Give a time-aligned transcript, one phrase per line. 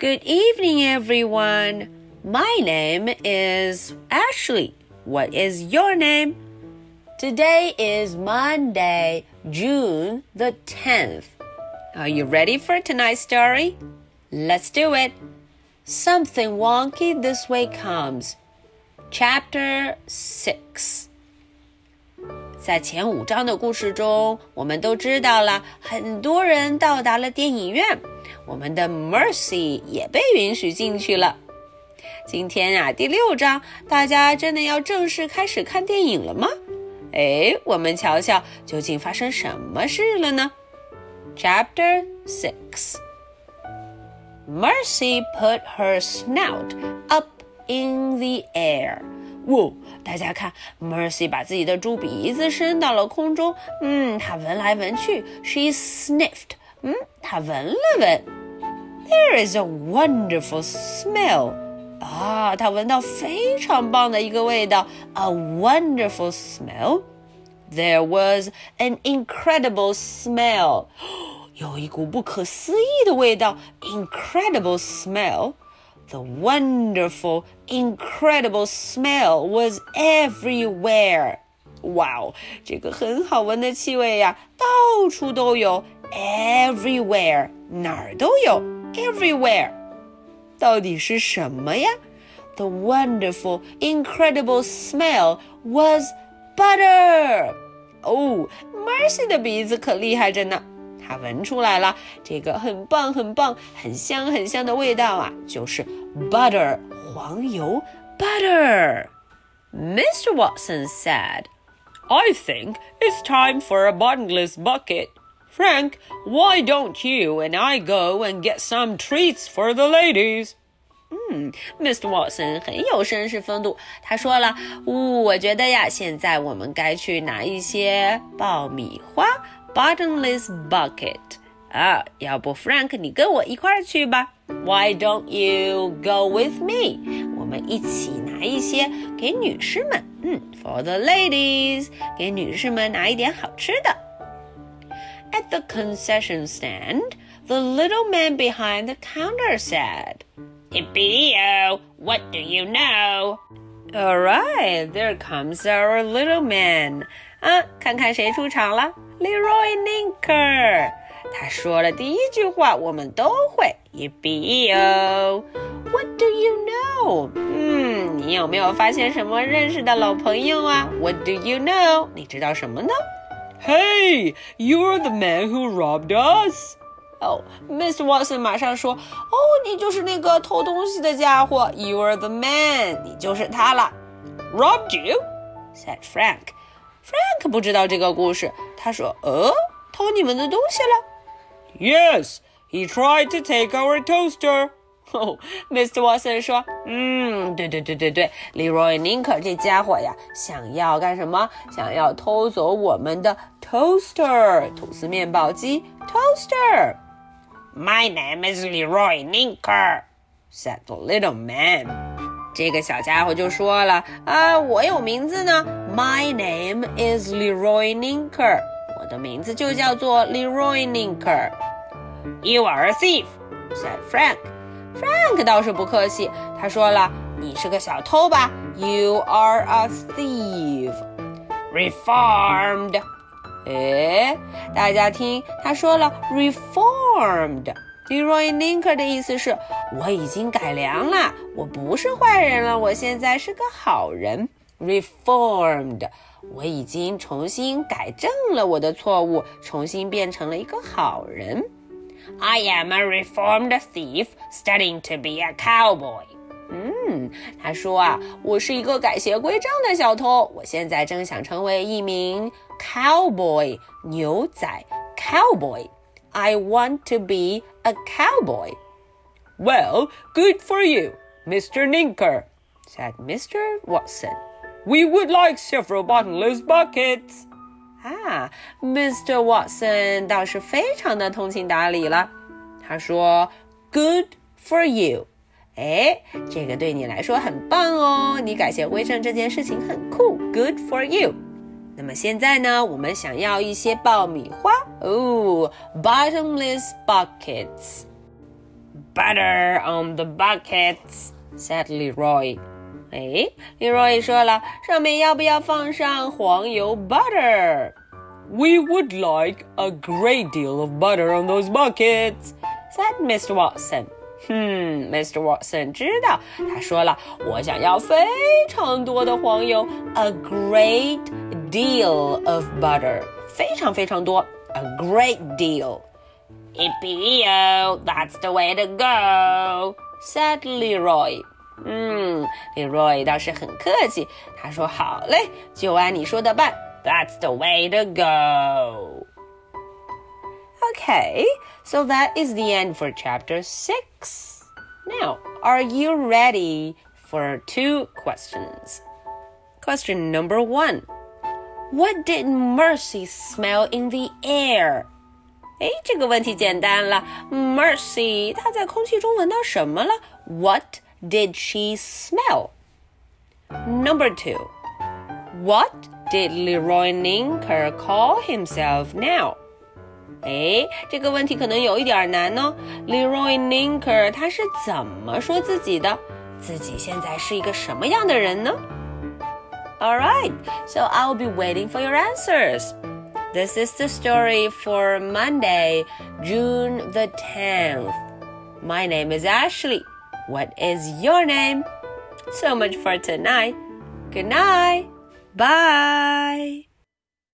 [0.00, 1.88] Good evening, everyone.
[2.22, 4.74] My name is Ashley.
[5.04, 6.34] What is your name?
[7.18, 11.24] Today is Monday, June the 10th.
[11.94, 13.76] Are you ready for tonight's story?
[14.30, 15.12] Let's do it.
[15.84, 18.36] Something wonky this way comes.
[19.10, 21.06] Chapter 6
[22.60, 28.00] 在前五章的故事中，我们都知道了很多人到达了电影院，
[28.51, 31.37] 我们的 Mercy 也被允许进去了。
[32.27, 36.49] 今天啊，第六章，大家真的要正式开始看电影了吗？
[37.13, 40.51] 哎，我们瞧瞧究竟发生什么事了呢
[41.37, 42.97] ？Chapter Six
[44.49, 46.75] Mercy put her snout
[47.07, 47.29] up
[47.67, 48.97] in the air.
[49.45, 49.71] 哇，
[50.03, 53.55] 大家看，Mercy 把自己的猪鼻子伸到了空中。
[53.81, 56.57] 嗯，她闻来闻去，She sniffed。
[56.81, 58.40] 嗯，她闻了闻。
[59.10, 61.52] There is a wonderful smell。
[62.00, 70.86] 啊，她闻到非常棒的一个味道，a wonderful smell。There was an incredible smell。
[71.54, 81.38] 有一股不可思议的味道，incredible smell。The wonderful, incredible smell was everywhere.
[81.82, 88.62] 哇哦，这个很好闻的气味呀，到处都有，everywhere 哪儿都有
[88.94, 89.70] ，everywhere
[90.58, 91.88] 到底是什么呀？
[92.56, 96.04] The wonderful, incredible smell was
[96.56, 97.52] butter.
[98.02, 100.62] 哦，Mercy 的鼻子可厉害着呢。
[101.06, 105.84] 他闻出来了，这个很棒、很棒、很香、很香的味道啊，就是
[106.30, 106.78] butter
[107.14, 107.82] 黄油
[108.18, 110.34] butter。Mr.
[110.34, 111.44] Watson said,
[112.08, 115.08] "I think it's time for a bottomless bucket."
[115.50, 115.94] Frank,
[116.26, 120.52] why don't you and I go and get some treats for the ladies?
[121.08, 122.08] 嗯，Mr.
[122.08, 123.76] Watson 很有绅士风度。
[124.02, 124.54] 他说了，
[124.84, 129.26] 我觉得呀，现在我们该去拿一些爆米花
[129.72, 131.16] bottomless bucket
[131.70, 134.32] 啊，要不 Frank 你跟我一块儿去吧？
[134.48, 136.98] Why don't you go with me？
[137.38, 141.88] 我们一起拿一些给女士们，嗯，for the ladies，
[142.18, 143.99] 给女士们拿一点好吃的。
[145.32, 147.16] At the concession stand,
[147.46, 150.24] the little man behind the counter said,
[150.70, 151.78] Yippee!
[151.98, 153.38] What do you know?
[153.94, 157.06] All right, there comes our little man.
[157.40, 158.92] 啊，看看谁出场了。
[159.20, 160.90] Leroy Linker，
[161.32, 163.76] 他说了第一句话，我们都会。
[163.94, 167.30] Yippee-o！What do you know？
[167.34, 170.88] 嗯，你有没有发现什么认识的老朋友啊？
[171.00, 172.08] What do you know？
[172.14, 172.88] 你知道什么呢
[173.60, 176.76] ？Hey, you're the man who robbed us.
[177.20, 178.04] 哦，Mr.
[178.04, 181.70] Watson 马上说：“哦，你就是那个偷东西的家伙。
[181.74, 183.90] You're the man，你就是他了。”
[184.54, 185.18] Robbed you?
[185.74, 186.48] said Frank.
[187.04, 189.52] Frank 不知道这个故事，他说：“呃，
[189.92, 191.04] 偷你们的东西了。”
[191.80, 192.38] Yes,
[192.70, 194.70] he tried to take our toaster.
[195.12, 195.38] 哦，
[195.70, 196.02] Mr.
[196.02, 201.48] Watson 说：“嗯，对对对对对，Leroy Linker 这家伙呀，想要干什么？
[201.70, 206.96] 想要偷走我们的 toaster 吐司面包机 toaster。”
[207.74, 210.02] My name is Leroy Linker,"
[210.52, 211.86] said the little man.
[212.54, 215.64] 这个小家伙就说了：“啊，我有名字呢。
[215.94, 218.60] My name is Leroy Linker。
[218.98, 221.52] 我的名字就叫做 Leroy Linker。”
[222.42, 223.26] You are a thief,"
[223.72, 224.38] said Frank.
[224.95, 226.29] Frank 倒是不客气，
[226.59, 230.93] 他说了：“你是个小偷吧？You are a thief.
[231.73, 233.01] Reformed.
[233.65, 234.37] 哎，
[234.75, 237.73] 大家听，他说了 reformed。
[238.09, 239.57] Leroy Linker 的意思是，
[239.97, 244.49] 我已经改良了，我不是坏人了，我现在是个好人。
[244.79, 246.09] Reformed，
[246.53, 251.63] 我已经重新改正了我的错误，重新变成了一个好人。
[252.40, 256.24] I am a reformed thief, studying to be a cowboy.
[256.68, 257.30] 嗯，
[257.62, 264.66] 他说啊，我是一个改邪归正的小偷，我现在正想成为一名 cowboy 牛仔
[265.16, 268.72] cowboy。I want to be a cowboy.
[269.58, 271.12] Well, good for you,
[271.46, 271.86] Mr.
[271.88, 272.44] Ninker,
[272.86, 273.78] said Mr.
[273.84, 274.34] Watson.
[274.84, 277.46] We would like several bottomless buckets.
[278.02, 279.36] 啊，Mr.
[279.36, 282.30] Watson 倒是非常的通情达理了。
[282.86, 284.26] 他说：“Good
[284.62, 285.26] for you。”
[285.76, 290.36] 哎，这个对你来说很棒哦，你改邪归正这件事情很酷。
[290.52, 291.34] Good for you。
[291.96, 295.70] 那么现在呢，我们想要一些爆米花哦，
[296.02, 298.04] bottomless buckets。
[299.14, 302.58] butter on the buckets, said Leroy.
[303.10, 303.48] 哎，
[303.80, 307.92] Leroy 说了，上面要不要放上黄油 butter？
[308.50, 312.52] We would like a great deal of butter on those buckets,
[312.94, 313.54] said Mr.
[313.54, 314.06] Watson.
[314.48, 315.40] 嗯，Mr.
[315.40, 318.16] Watson 知道，他说了，我想要非
[318.68, 321.20] 常多的黄油，a great
[321.70, 326.00] deal of butter，非常非常多，a great deal。
[326.74, 331.42] Yippee-yo, that's the way to go, said Leroy.
[331.84, 334.26] 嗯，Leroy 倒是很客气，
[334.56, 336.74] 他说好嘞，就按你说的办。
[337.04, 339.26] That's the way to go.
[340.94, 341.44] Okay,
[341.84, 344.62] so that is the end for chapter 6.
[345.06, 346.94] Now, are you ready
[347.30, 349.00] for two questions?
[349.84, 351.02] Question number 1.
[351.92, 355.04] What did Mercy smell in the air?
[355.78, 357.22] 哎，这个问题简单了。
[357.50, 360.10] Mercy，她在空气中闻到什么了？
[360.46, 362.70] What did she smell?
[363.86, 364.58] Number two,
[365.62, 365.92] what
[366.30, 369.56] did Leroy Ninker call himself now?
[370.42, 372.74] 哎，这个问题可能有一点难呢。
[373.06, 376.16] Leroy Ninker 他是怎么说自己的？
[376.60, 378.72] 自己现在是一个什么样的人呢？
[379.98, 380.52] All right,
[380.86, 382.94] so I'll be waiting for your answers.
[383.54, 386.04] This is the story for Monday,
[386.42, 388.12] June the 10th.
[388.82, 390.02] My name is Ashley.
[390.51, 391.85] What is your name?
[392.59, 393.73] So much for tonight.
[394.31, 395.07] Good night.
[395.55, 396.90] Bye.